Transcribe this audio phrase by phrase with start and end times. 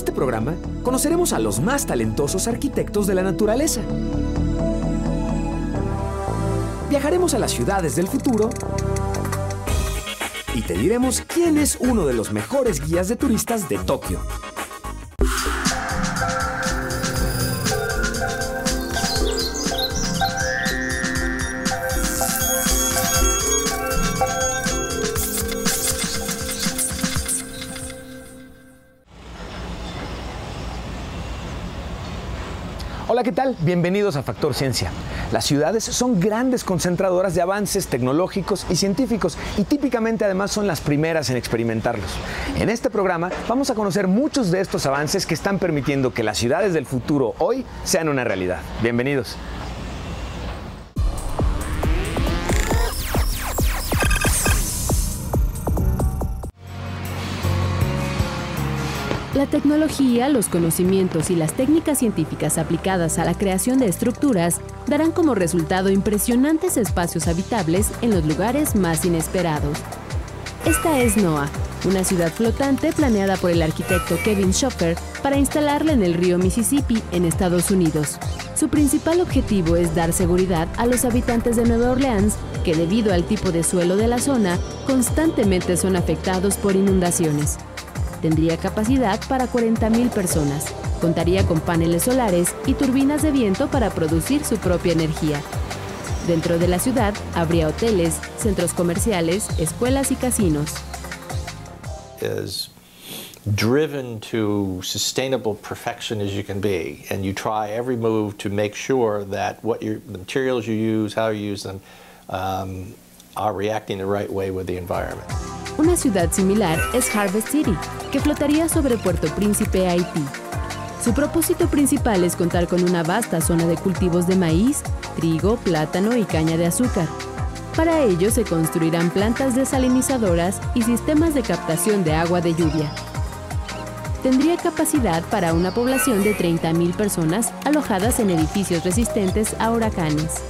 [0.00, 3.82] este programa conoceremos a los más talentosos arquitectos de la naturaleza.
[6.88, 8.48] Viajaremos a las ciudades del futuro
[10.54, 14.20] y te diremos quién es uno de los mejores guías de turistas de Tokio.
[33.58, 34.90] Bienvenidos a Factor Ciencia.
[35.32, 40.80] Las ciudades son grandes concentradoras de avances tecnológicos y científicos y típicamente además son las
[40.80, 42.10] primeras en experimentarlos.
[42.58, 46.38] En este programa vamos a conocer muchos de estos avances que están permitiendo que las
[46.38, 48.60] ciudades del futuro hoy sean una realidad.
[48.82, 49.36] Bienvenidos.
[59.34, 65.12] La tecnología, los conocimientos y las técnicas científicas aplicadas a la creación de estructuras darán
[65.12, 69.78] como resultado impresionantes espacios habitables en los lugares más inesperados.
[70.66, 71.48] Esta es NOAA,
[71.84, 77.00] una ciudad flotante planeada por el arquitecto Kevin Schoffer para instalarla en el río Mississippi,
[77.12, 78.18] en Estados Unidos.
[78.56, 83.22] Su principal objetivo es dar seguridad a los habitantes de Nueva Orleans, que debido al
[83.22, 87.58] tipo de suelo de la zona, constantemente son afectados por inundaciones.
[88.22, 90.66] Tendría capacidad para 40.000 personas.
[91.00, 95.40] Contaría con paneles solares y turbinas de viento para producir su propia energía.
[96.26, 100.74] Dentro de la ciudad habría hoteles, centros comerciales, escuelas y casinos.
[102.22, 102.68] is
[103.54, 108.74] driven to sustainable perfection as you can be, and you try every move to make
[108.74, 111.80] sure that what your the materials you use, how you use them,
[112.28, 112.94] um,
[113.40, 115.26] are reacting the right way with the environment.
[115.78, 117.74] Una ciudad similar es Harvest City,
[118.12, 120.24] que flotaría sobre Puerto Príncipe, Haití.
[121.02, 124.82] Su propósito principal es contar con una vasta zona de cultivos de maíz,
[125.16, 127.08] trigo, plátano y caña de azúcar.
[127.74, 132.92] Para ello se construirán plantas desalinizadoras y sistemas de captación de agua de lluvia.
[134.22, 140.42] Tendría capacidad para una población de 30.000 personas alojadas en edificios resistentes a huracanes.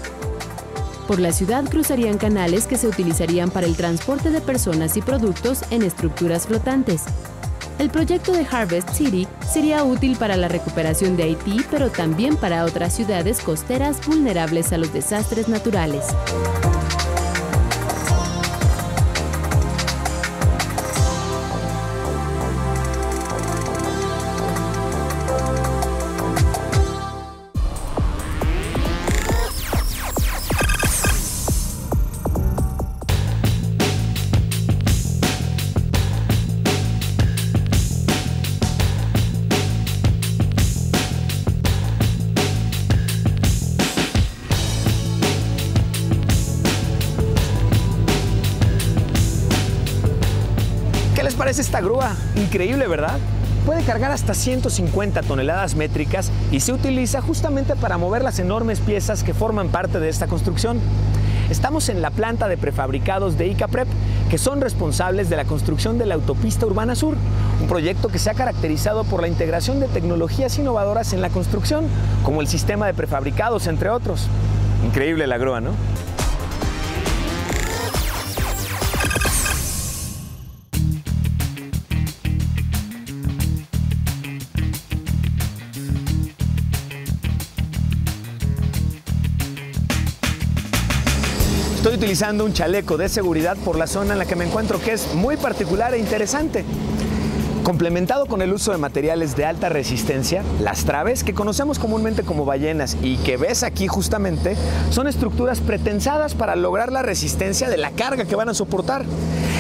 [1.11, 5.65] Por la ciudad cruzarían canales que se utilizarían para el transporte de personas y productos
[5.73, 7.03] en estructuras flotantes.
[7.81, 12.65] El proyecto de Harvest City sería útil para la recuperación de Haití, pero también para
[12.65, 16.05] otras ciudades costeras vulnerables a los desastres naturales.
[51.51, 52.15] Parece esta grúa?
[52.37, 53.19] Increíble, ¿verdad?
[53.67, 59.25] Puede cargar hasta 150 toneladas métricas y se utiliza justamente para mover las enormes piezas
[59.25, 60.79] que forman parte de esta construcción.
[61.51, 63.89] Estamos en la planta de prefabricados de ICAPREP,
[64.31, 67.17] que son responsables de la construcción de la autopista Urbana Sur,
[67.61, 71.87] un proyecto que se ha caracterizado por la integración de tecnologías innovadoras en la construcción,
[72.23, 74.29] como el sistema de prefabricados, entre otros.
[74.87, 75.73] Increíble la grúa, ¿no?
[92.01, 95.13] Utilizando un chaleco de seguridad por la zona en la que me encuentro, que es
[95.13, 96.65] muy particular e interesante.
[97.63, 102.47] Complementado con el uso de materiales de alta resistencia, las traves, que conocemos comúnmente como
[102.47, 104.57] ballenas y que ves aquí justamente,
[104.89, 109.05] son estructuras pretensadas para lograr la resistencia de la carga que van a soportar.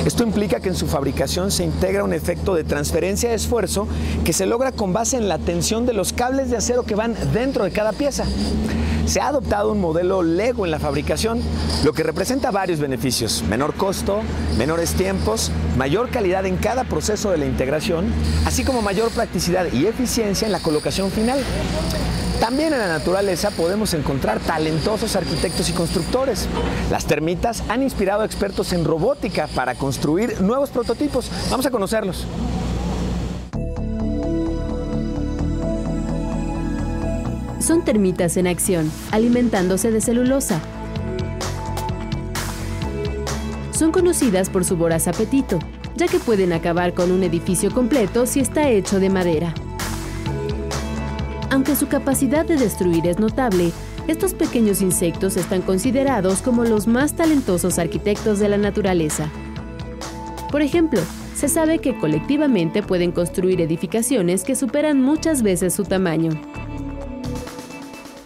[0.07, 3.87] Esto implica que en su fabricación se integra un efecto de transferencia de esfuerzo
[4.25, 7.15] que se logra con base en la tensión de los cables de acero que van
[7.35, 8.25] dentro de cada pieza.
[9.07, 11.41] Se ha adoptado un modelo Lego en la fabricación,
[11.85, 13.43] lo que representa varios beneficios.
[13.49, 14.21] Menor costo,
[14.57, 18.13] menores tiempos, mayor calidad en cada proceso de la integración,
[18.47, 21.41] así como mayor practicidad y eficiencia en la colocación final.
[22.41, 26.49] También en la naturaleza podemos encontrar talentosos arquitectos y constructores.
[26.91, 31.31] Las termitas han inspirado a expertos en robótica para construir nuevos prototipos.
[31.51, 32.27] Vamos a conocerlos.
[37.71, 40.61] Son termitas en acción, alimentándose de celulosa.
[43.71, 45.61] Son conocidas por su voraz apetito,
[45.95, 49.55] ya que pueden acabar con un edificio completo si está hecho de madera.
[51.53, 53.71] Aunque su capacidad de destruir es notable,
[54.09, 59.29] estos pequeños insectos están considerados como los más talentosos arquitectos de la naturaleza.
[60.51, 61.01] Por ejemplo,
[61.37, 66.50] se sabe que colectivamente pueden construir edificaciones que superan muchas veces su tamaño.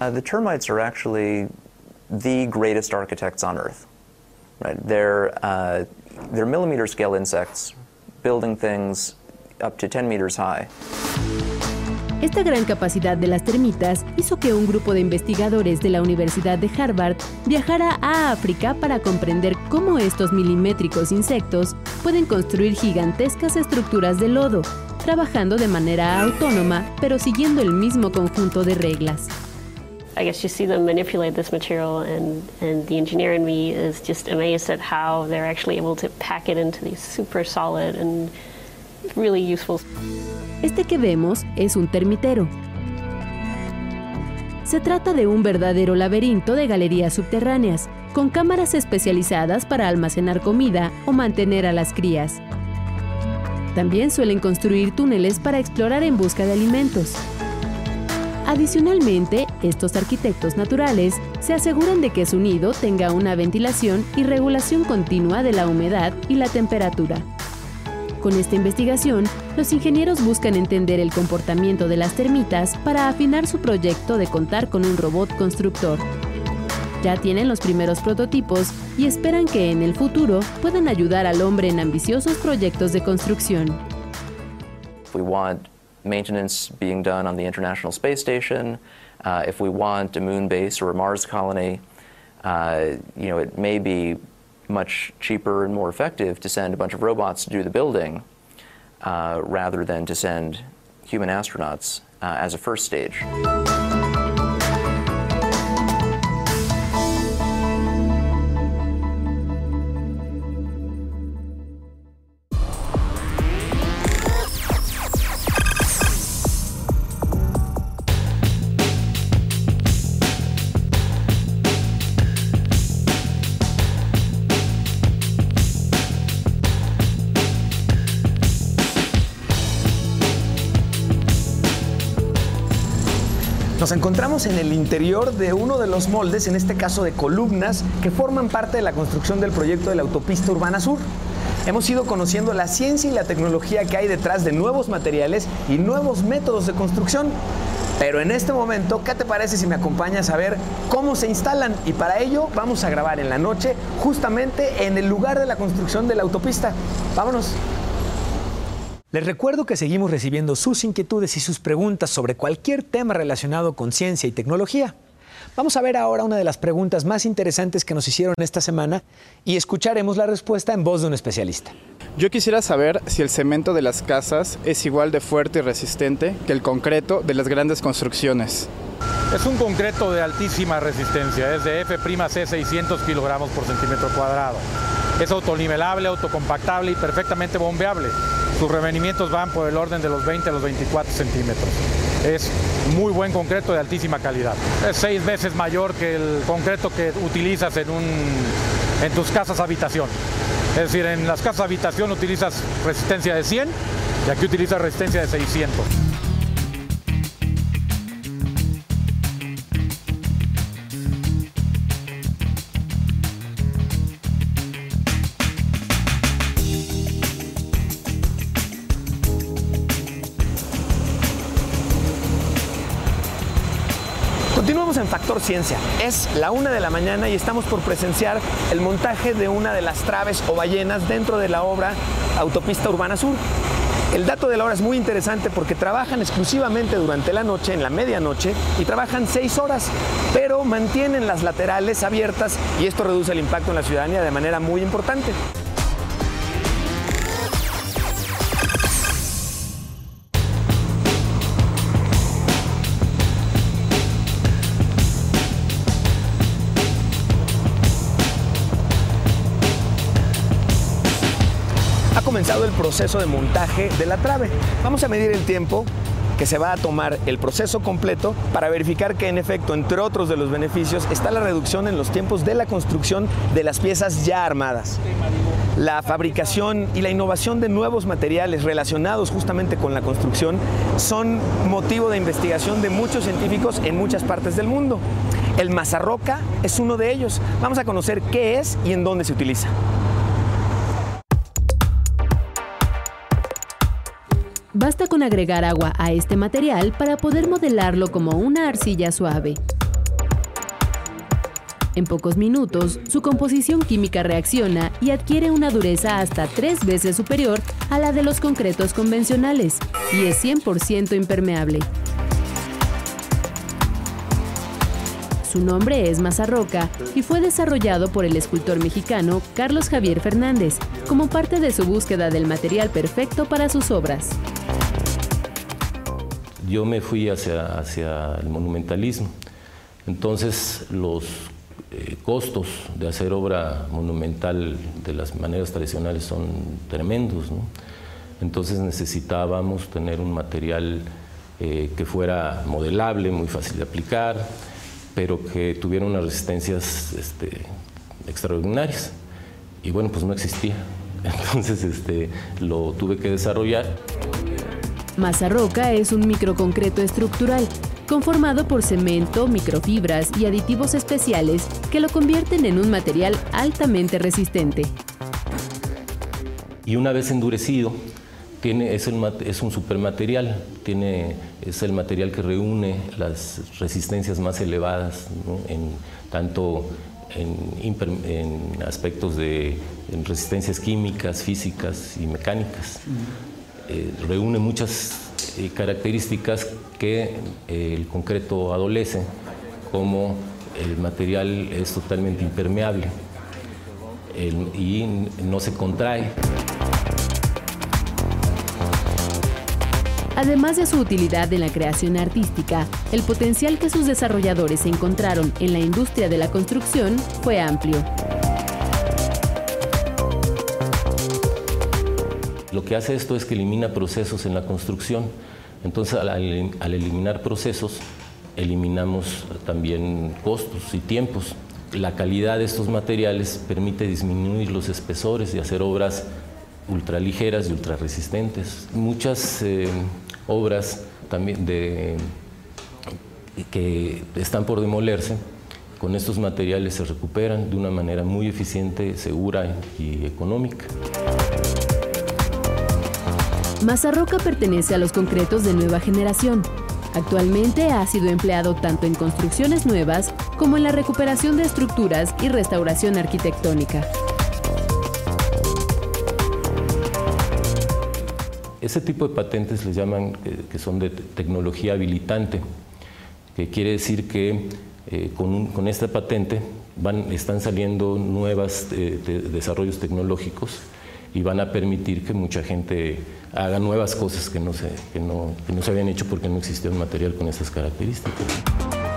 [0.01, 1.49] Uh, the termites are actually
[2.11, 3.87] the greatest architects on Earth.
[4.61, 4.77] Right?
[4.87, 5.85] They're, uh,
[6.33, 7.75] they're millimeter scale insects
[8.23, 9.15] building things
[9.61, 10.69] up to 10 meters high.
[12.23, 16.59] Esta gran capacidad de las termitas hizo que un grupo de investigadores de la Universidad
[16.59, 24.19] de Harvard viajara a África para comprender cómo estos milimétricos insectos pueden construir gigantescas estructuras
[24.21, 24.63] de lodo,
[25.05, 29.29] trabajando de manera autónoma, pero siguiendo el mismo conjunto de reglas.
[30.17, 34.01] I guess you see them manipulate this material, and, and the engineer in me is
[34.01, 38.31] just amazed at how they're actually able to pack it into these super solid and
[39.17, 39.81] really useful.
[40.63, 42.49] Este que vemos es un termitero.
[44.65, 50.93] Se trata de un verdadero laberinto de galerías subterráneas, con cámaras especializadas para almacenar comida
[51.07, 52.41] o mantener a las crías.
[53.75, 57.15] También suelen construir túneles para explorar en busca de alimentos.
[58.47, 64.85] Adicionalmente, estos arquitectos naturales se aseguran de que su nido tenga una ventilación y regulación
[64.85, 67.17] continua de la humedad y la temperatura.
[68.21, 69.25] Con esta investigación,
[69.57, 74.69] los ingenieros buscan entender el comportamiento de las termitas para afinar su proyecto de contar
[74.69, 75.99] con un robot constructor.
[77.03, 81.69] Ya tienen los primeros prototipos y esperan que en el futuro puedan ayudar al hombre
[81.69, 83.79] en ambiciosos proyectos de construcción.
[86.05, 88.79] Maintenance being done on the International Space Station,
[89.25, 91.81] uh, if we want a moon base or a Mars colony,
[92.45, 94.17] uh, you know, it may be
[94.69, 98.23] much cheaper and more effective to send a bunch of robots to do the building
[99.03, 100.65] uh, rather than to send
[101.05, 103.23] human astronauts uh, as a first stage.
[134.05, 138.11] Encontramos en el interior de uno de los moldes, en este caso de columnas, que
[138.11, 140.99] forman parte de la construcción del proyecto de la autopista Urbana Sur.
[141.65, 145.79] Hemos ido conociendo la ciencia y la tecnología que hay detrás de nuevos materiales y
[145.79, 147.29] nuevos métodos de construcción.
[147.99, 150.59] Pero en este momento, ¿qué te parece si me acompañas a ver
[150.91, 151.75] cómo se instalan?
[151.87, 155.57] Y para ello vamos a grabar en la noche, justamente en el lugar de la
[155.57, 156.75] construcción de la autopista.
[157.17, 157.55] Vámonos.
[159.15, 163.93] Les recuerdo que seguimos recibiendo sus inquietudes y sus preguntas sobre cualquier tema relacionado con
[163.93, 164.97] ciencia y tecnología.
[165.55, 169.05] Vamos a ver ahora una de las preguntas más interesantes que nos hicieron esta semana
[169.45, 171.71] y escucharemos la respuesta en voz de un especialista.
[172.19, 176.35] Yo quisiera saber si el cemento de las casas es igual de fuerte y resistente
[176.49, 178.69] que el concreto de las grandes construcciones.
[179.33, 181.99] Es un concreto de altísima resistencia, es de F'
[182.47, 184.57] 600 kilogramos por centímetro cuadrado.
[185.21, 188.09] Es autonivelable, autocompactable y perfectamente bombeable.
[188.59, 191.69] Sus revenimientos van por el orden de los 20 a los 24 centímetros.
[192.25, 192.51] Es
[192.97, 194.55] muy buen concreto de altísima calidad.
[194.89, 198.05] Es seis veces mayor que el concreto que utilizas en, un,
[199.03, 200.09] en tus casas habitación.
[200.71, 203.69] Es decir, en las casas habitación utilizas resistencia de 100
[204.27, 206.14] y aquí utilizas resistencia de 600.
[226.03, 228.41] Es la una de la mañana y estamos por presenciar
[228.73, 231.93] el montaje de una de las traves o ballenas dentro de la obra
[232.39, 233.35] Autopista Urbana Sur.
[234.15, 237.83] El dato de la hora es muy interesante porque trabajan exclusivamente durante la noche, en
[237.83, 239.89] la medianoche, y trabajan seis horas,
[240.33, 244.61] pero mantienen las laterales abiertas y esto reduce el impacto en la ciudadanía de manera
[244.61, 245.31] muy importante.
[262.75, 264.49] Proceso de montaje de la trave.
[264.83, 265.85] Vamos a medir el tiempo
[266.39, 270.29] que se va a tomar el proceso completo para verificar que en efecto, entre otros
[270.29, 274.27] de los beneficios, está la reducción en los tiempos de la construcción de las piezas
[274.27, 274.99] ya armadas.
[275.77, 280.57] la fabricación y la innovación de nuevos materiales relacionados justamente con la construcción
[280.99, 285.01] son motivo de investigación de muchos científicos en muchas partes del mundo.
[285.59, 287.41] El mazarroca es uno de ellos.
[287.61, 289.69] Vamos a conocer qué es y en dónde se utiliza.
[294.77, 299.55] Basta con agregar agua a este material para poder modelarlo como una arcilla suave.
[301.95, 307.61] En pocos minutos, su composición química reacciona y adquiere una dureza hasta tres veces superior
[307.89, 309.79] a la de los concretos convencionales
[310.13, 311.79] y es 100% impermeable.
[315.49, 321.29] Su nombre es Mazarroca y fue desarrollado por el escultor mexicano Carlos Javier Fernández como
[321.29, 324.31] parte de su búsqueda del material perfecto para sus obras.
[326.69, 329.29] Yo me fui hacia, hacia el monumentalismo.
[330.07, 331.25] Entonces los
[331.91, 332.67] eh, costos
[332.97, 336.47] de hacer obra monumental de las maneras tradicionales son
[336.89, 337.47] tremendos.
[338.41, 341.03] Entonces necesitábamos tener un material
[341.61, 344.37] eh, que fuera modelable, muy fácil de aplicar,
[345.15, 347.63] pero que tuviera unas resistencias este,
[348.27, 349.13] extraordinarias.
[349.83, 350.75] Y bueno, pues no existía.
[351.25, 352.29] Entonces este,
[352.61, 353.87] lo tuve que desarrollar.
[355.17, 357.67] Mazarroca es un microconcreto estructural
[358.09, 364.83] conformado por cemento, microfibras y aditivos especiales que lo convierten en un material altamente resistente.
[366.85, 367.93] Y una vez endurecido,
[368.63, 369.07] es,
[369.63, 370.63] un supermaterial,
[371.63, 375.29] es el material que reúne las resistencias más elevadas,
[375.69, 375.91] en,
[376.31, 376.87] tanto
[377.37, 379.79] en, aspectos de
[380.25, 383.01] resistencias químicas, físicas y mecánicas.
[383.89, 387.37] Eh, reúne muchas eh, características que
[387.69, 389.23] eh, el concreto adolece,
[389.93, 390.37] como
[390.83, 393.09] el material es totalmente impermeable
[394.77, 395.07] y
[395.45, 396.33] no se contrae.
[400.35, 405.73] Además de su utilidad en la creación artística, el potencial que sus desarrolladores encontraron en
[405.73, 408.05] la industria de la construcción fue amplio.
[412.75, 415.27] Lo que hace esto es que elimina procesos en la construcción.
[415.85, 416.29] Entonces, al,
[416.93, 418.01] eliminar procesos,
[418.57, 421.55] eliminamos también costos y tiempos.
[421.93, 426.25] La calidad de estos materiales permite disminuir los espesores y hacer obras
[426.89, 428.89] ultraligeras y ultrarresistentes.
[428.93, 429.87] Muchas eh,
[430.49, 431.65] obras también
[433.71, 435.37] que están por demolerse,
[436.01, 440.87] con estos materiales se recuperan de una manera muy eficiente, segura y económica.
[443.85, 446.63] Mazarroca pertenece a los concretos de nueva generación.
[447.13, 452.49] Actualmente ha sido empleado tanto en construcciones nuevas como en la recuperación de estructuras y
[452.49, 454.09] restauración arquitectónica.
[458.81, 460.33] Ese tipo de patentes les llaman
[460.71, 462.63] que son de tecnología habilitante,
[463.55, 464.71] que quiere decir que
[465.11, 466.63] eh, con, esta patente
[466.97, 469.21] van, están saliendo nuevos eh,
[469.53, 470.81] desarrollos tecnológicos
[471.35, 473.19] y van a permitir que mucha gente
[473.53, 476.59] haga nuevas cosas que no se, que no, que no se habían hecho porque no
[476.59, 479.14] existía un material con estas características.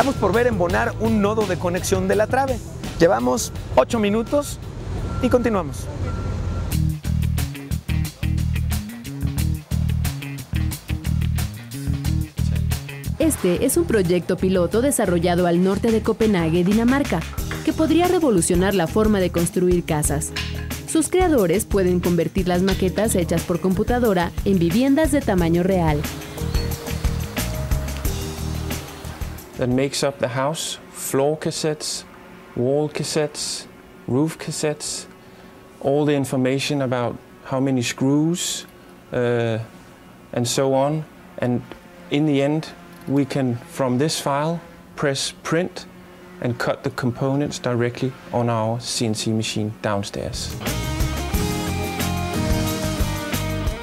[0.00, 2.58] Por ver embonar un nodo de conexión de la trave.
[2.98, 4.58] Llevamos 8 minutos
[5.22, 5.86] y continuamos.
[13.18, 17.20] Este es un proyecto piloto desarrollado al norte de Copenhague, Dinamarca,
[17.66, 20.32] que podría revolucionar la forma de construir casas.
[20.90, 26.00] Sus creadores pueden convertir las maquetas hechas por computadora en viviendas de tamaño real,
[29.60, 32.04] that makes up the house, floor cassettes,
[32.56, 33.66] wall cassettes,
[34.08, 35.04] roof cassettes,
[35.80, 37.14] all the information about
[37.44, 38.64] how many screws
[39.12, 39.58] uh,
[40.32, 41.04] and so on.
[41.36, 41.60] And
[42.10, 42.70] in the end,
[43.06, 44.62] we can, from this file,
[44.96, 45.84] press print
[46.40, 50.56] and cut the components directly on our CNC machine downstairs.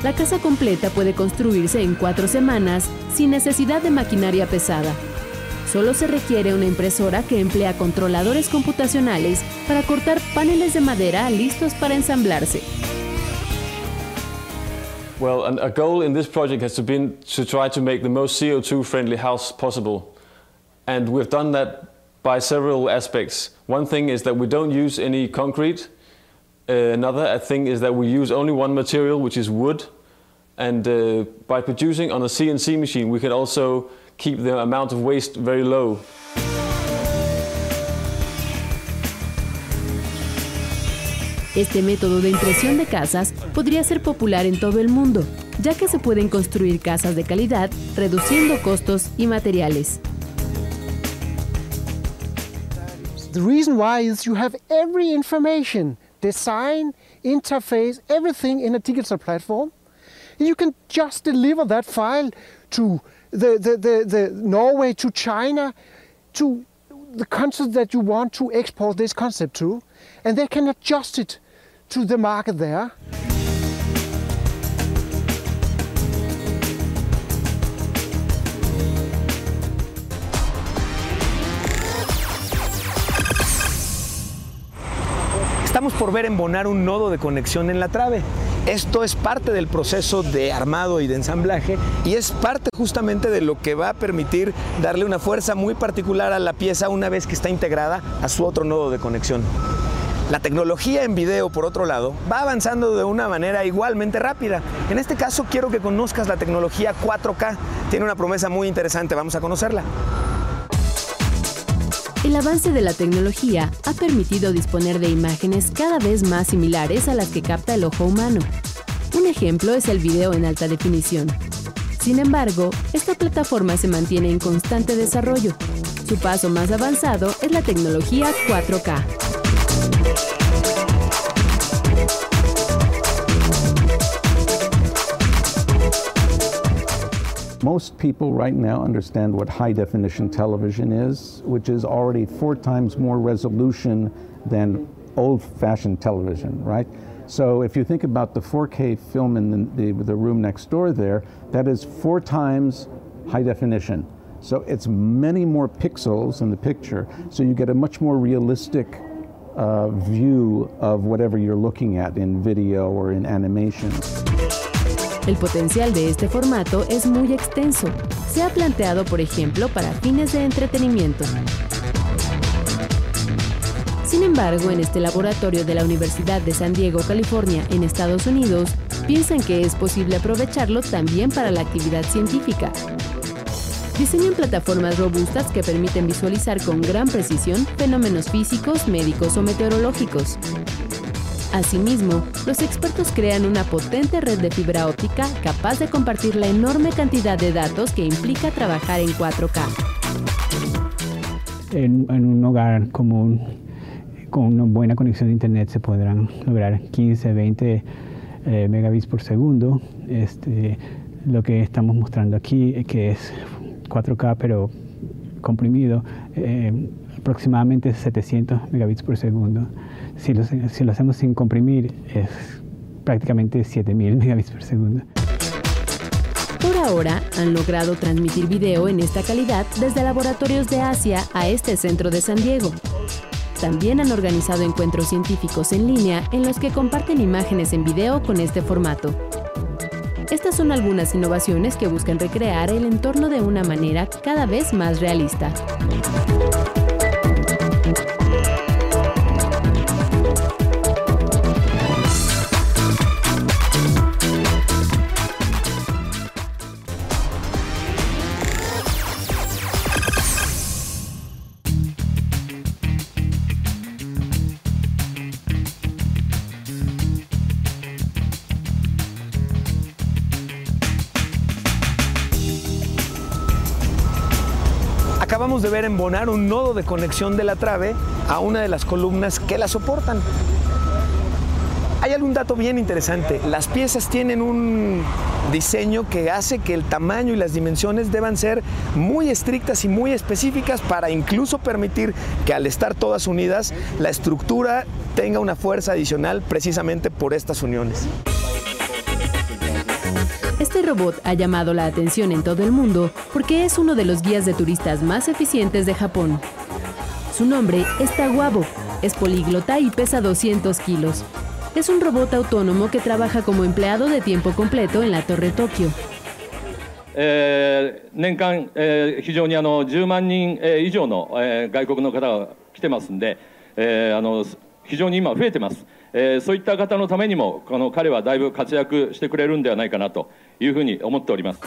[0.02, 4.96] La casa completa puede construirse en cuatro semanas sin necesidad de maquinaria pesada.
[5.72, 11.74] Solo se requiere una impresora que emplea controladores computacionales para cortar paneles de madera listos
[11.74, 12.62] para ensamblarse.
[15.20, 18.86] Well, a goal in this project has been to try to make the most CO2
[18.86, 20.14] friendly house possible.
[20.86, 21.92] And we've done that
[22.24, 23.50] by several aspects.
[23.66, 25.90] One thing is that we don't use any concrete.
[26.70, 29.86] Uh, another thing is that we use only one material, which is wood.
[30.58, 35.02] And uh, by producing on a CNC machine, we can also keep the amount of
[35.02, 36.00] waste very low.
[41.56, 45.24] Este método de impresión de casas podría ser popular en todo el mundo,
[45.60, 50.00] ya que se pueden construir casas de calidad reduciendo costos y materiales.
[53.34, 59.72] The reason why is you have every information, design, interface, everything in a digital platform.
[60.40, 62.30] You can just deliver that file
[62.72, 63.02] to
[63.32, 65.74] the, the, the, the Norway, to China,
[66.34, 66.64] to
[67.14, 69.82] the countries that you want to export this concept to,
[70.24, 71.40] and they can adjust it
[71.90, 72.92] to the market there.
[85.64, 88.22] Estamos por ver embonar un nodo de conexión en la trave.
[88.68, 93.40] Esto es parte del proceso de armado y de ensamblaje y es parte justamente de
[93.40, 97.28] lo que va a permitir darle una fuerza muy particular a la pieza una vez
[97.28, 99.42] que está integrada a su otro nodo de conexión.
[100.32, 104.62] La tecnología en video, por otro lado, va avanzando de una manera igualmente rápida.
[104.90, 107.56] En este caso quiero que conozcas la tecnología 4K.
[107.90, 109.84] Tiene una promesa muy interesante, vamos a conocerla.
[112.28, 117.16] El avance de la tecnología ha permitido disponer de imágenes cada vez más similares a
[117.16, 118.42] las que capta el ojo humano.
[119.18, 121.28] Un ejemplo es el video en alta definición.
[122.02, 125.56] Sin embargo, esta plataforma se mantiene en constante desarrollo.
[126.06, 129.37] Su paso más avanzado es la tecnología 4K.
[137.64, 142.98] Most people right now understand what high definition television is, which is already four times
[142.98, 144.14] more resolution
[144.46, 146.88] than old fashioned television, right?
[147.26, 150.92] So if you think about the 4K film in the, the, the, room next door
[150.92, 152.88] there, that is four times
[153.28, 154.06] high definition.
[154.40, 159.02] So it's many more pixels in the picture, so you get a much more realistic
[159.56, 163.92] uh, view of whatever you're looking at in video or in animation.
[165.28, 167.90] El potencial de este formato es muy extenso.
[168.32, 171.26] Se ha planteado, por ejemplo, para fines de entretenimiento.
[174.06, 178.70] Sin embargo, en este laboratorio de la Universidad de San Diego, California, en Estados Unidos,
[179.06, 182.72] piensan que es posible aprovecharlo también para la actividad científica.
[184.00, 190.38] Diseñan plataformas robustas que permiten visualizar con gran precisión fenómenos físicos, médicos o meteorológicos.
[191.54, 196.90] Asimismo, los expertos crean una potente red de fibra óptica capaz de compartir la enorme
[196.90, 199.62] cantidad de datos que implica trabajar en 4K.
[201.74, 203.42] En, un hogar común,
[204.30, 207.84] con una buena conexión de Internet, se podrán lograr 15, 20
[208.46, 209.82] eh, megabits por segundo.
[210.08, 210.78] Este,
[211.26, 213.34] lo que estamos mostrando aquí, que es
[213.90, 214.70] 4K, pero
[215.48, 216.04] comprimido,
[216.36, 219.66] eh, aproximadamente 700 megabits por segundo.
[220.18, 222.30] Si lo, si lo hacemos sin comprimir, es
[223.06, 225.06] prácticamente 7000 megabits por segundo.
[226.62, 231.78] Por ahora, han logrado transmitir video en esta calidad desde laboratorios de Asia a este
[231.78, 232.72] centro de San Diego.
[233.62, 238.42] También han organizado encuentros científicos en línea en los que comparten imágenes en video con
[238.42, 239.16] este formato.
[240.48, 245.02] Estas son algunas innovaciones que buscan recrear el entorno de una manera cada vez más
[245.02, 245.52] realista.
[275.58, 277.96] Acabamos de ver embonar un nodo de conexión de la trave
[278.30, 280.22] a una de las columnas que la soportan.
[282.02, 283.42] Hay algún dato bien interesante.
[283.48, 285.02] Las piezas tienen un
[285.52, 288.62] diseño que hace que el tamaño y las dimensiones deban ser
[288.94, 292.14] muy estrictas y muy específicas para incluso permitir
[292.46, 298.08] que al estar todas unidas, la estructura tenga una fuerza adicional precisamente por estas uniones
[300.87, 304.05] Este Este robot ha llamado la atención en todo el mundo porque es uno de
[304.05, 306.41] los guías de turistas más eficientes de Japón.
[307.33, 308.65] Su nombre es Taguabo,
[309.03, 311.25] es políglota y pesa 200 kilos.
[311.75, 315.91] Es un robot autónomo que trabaja como empleado de tiempo completo en la Torre Tokio.
[317.15, 323.37] えー年間、えー非常にあの10万人、えー以上の、えー外国の方が来てますんで、
[323.77, 324.47] えーあの
[324.85, 331.61] 非常に今増えてます、えーそういった方のためにもこの彼はだいぶ活躍してくれるんではないかなと いうふうに思っております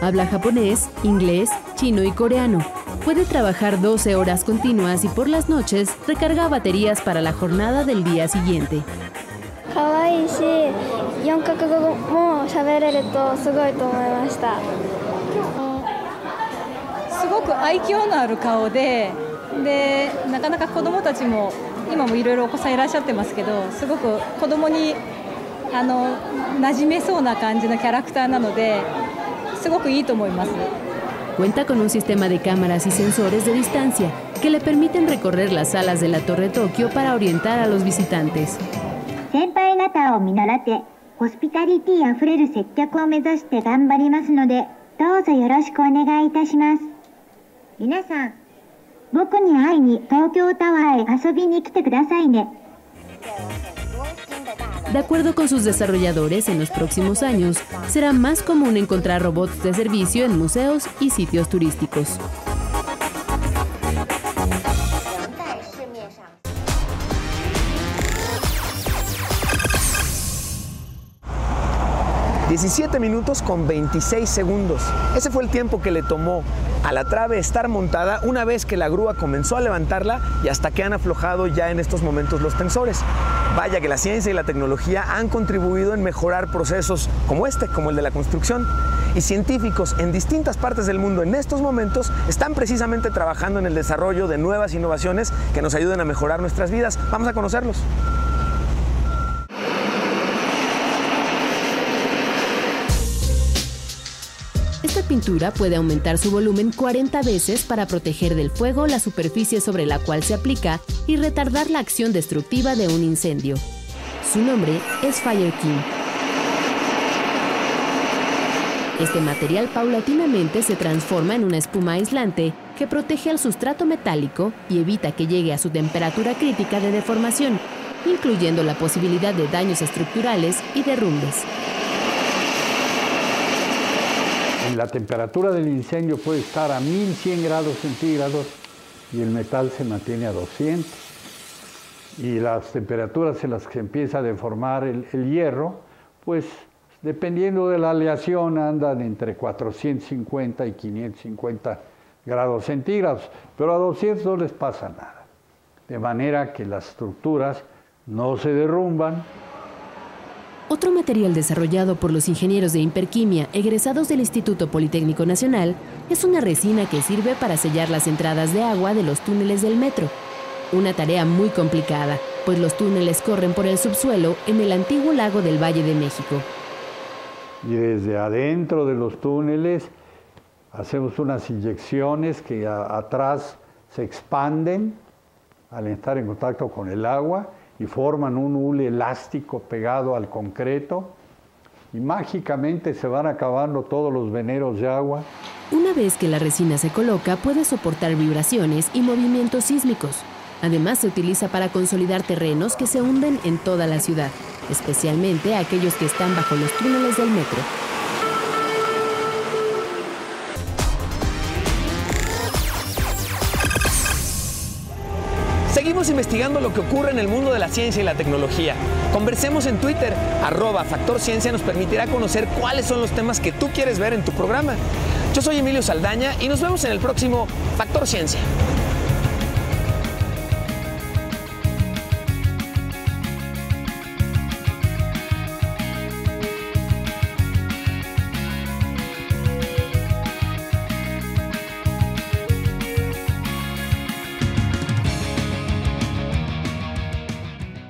[0.00, 2.60] Habla japonés, inglés, chino y coreano.
[3.04, 8.04] Puede trabajar 12 horas continuas y por las noches recarga baterías para la jornada del
[8.04, 8.82] día siguiente.
[9.74, 14.58] 可愛いし4カ国語も喋れるとすごいと思いました
[17.20, 19.10] すごく愛嬌のある顔で
[19.62, 21.52] でなかなか子どもたちも
[21.92, 24.94] 今もいろいろお子さんいらっしゃってますけどすごく子どもに
[25.73, 26.17] あの
[26.59, 28.81] 馴染めそうな感じのキャラクターなので
[29.61, 30.51] すごくいいと思います。
[31.37, 35.99] Cuenta con un sistema de cámaras y sensores de distancia que le permiten recorrer las salas
[35.99, 38.59] de la Torre Tokio para orientar a los visitantes.
[39.31, 40.81] 先輩方を見習って
[41.17, 44.67] ホスピタリティあふれる接客を目指して頑張りますので
[44.99, 46.83] どうぞよろしくお願いいたします
[47.79, 48.33] 皆さん
[49.11, 52.47] 僕に会いに東京タワーへ遊びに来てくださいね
[54.93, 59.73] De acuerdo con sus desarrolladores, en los próximos años será más común encontrar robots de
[59.73, 62.19] servicio en museos y sitios turísticos.
[72.49, 74.83] ...17 minutos con 26 segundos.
[75.17, 76.43] Ese fue el tiempo que le tomó
[76.83, 80.71] a la trave estar montada una vez que la grúa comenzó a levantarla y hasta
[80.71, 82.99] que han aflojado ya en estos momentos los tensores.
[83.55, 87.89] Vaya que la ciencia y la tecnología han contribuido en mejorar procesos como este, como
[87.89, 88.67] el de la construcción.
[89.15, 93.75] Y científicos en distintas partes del mundo en estos momentos están precisamente trabajando en el
[93.75, 96.99] desarrollo de nuevas innovaciones que nos ayuden a mejorar nuestras vidas.
[97.11, 97.77] Vamos a conocerlos.
[104.95, 109.87] Esta pintura puede aumentar su volumen 40 veces para proteger del fuego la superficie sobre
[109.87, 113.55] la cual se aplica y retardar la acción destructiva de un incendio.
[114.31, 115.79] Su nombre es Fire King.
[118.99, 124.77] Este material paulatinamente se transforma en una espuma aislante que protege al sustrato metálico y
[124.77, 127.59] evita que llegue a su temperatura crítica de deformación,
[128.05, 131.37] incluyendo la posibilidad de daños estructurales y derrumbes.
[134.71, 138.47] La temperatura del incendio puede estar a 1100 grados centígrados
[139.11, 140.85] y el metal se mantiene a 200.
[142.19, 145.81] Y las temperaturas en las que empieza a deformar el, el hierro,
[146.25, 146.45] pues
[147.03, 151.79] dependiendo de la aleación andan entre 450 y 550
[152.25, 155.25] grados centígrados, pero a 200 no les pasa nada.
[155.87, 157.63] De manera que las estructuras
[158.07, 159.23] no se derrumban,
[160.73, 165.75] Otro material desarrollado por los ingenieros de Imperquimia egresados del Instituto Politécnico Nacional
[166.09, 169.77] es una resina que sirve para sellar las entradas de agua de los túneles del
[169.77, 170.07] metro.
[170.71, 175.43] Una tarea muy complicada, pues los túneles corren por el subsuelo en el antiguo lago
[175.43, 176.37] del Valle de México.
[177.69, 179.87] y desde adentro de los túneles
[180.71, 183.59] hacemos unas inyecciones que atrás
[183.89, 184.95] se expanden
[185.69, 191.13] al estar en contacto con el agua y forman un hule elástico pegado al concreto
[191.93, 195.23] y mágicamente se van acabando todos los veneros de agua.
[195.71, 200.21] Una vez que la resina se coloca, puede soportar vibraciones y movimientos sísmicos.
[200.61, 204.29] Además, se utiliza para consolidar terrenos que se hunden en toda la ciudad,
[204.69, 207.59] especialmente aquellos que están bajo los túneles del metro.
[215.73, 218.75] Seguimos investigando lo que ocurre en el mundo de la ciencia y la tecnología.
[219.11, 223.69] Conversemos en Twitter, arroba Factor Ciencia nos permitirá conocer cuáles son los temas que tú
[223.69, 224.75] quieres ver en tu programa.
[225.33, 228.39] Yo soy Emilio Saldaña y nos vemos en el próximo Factor Ciencia.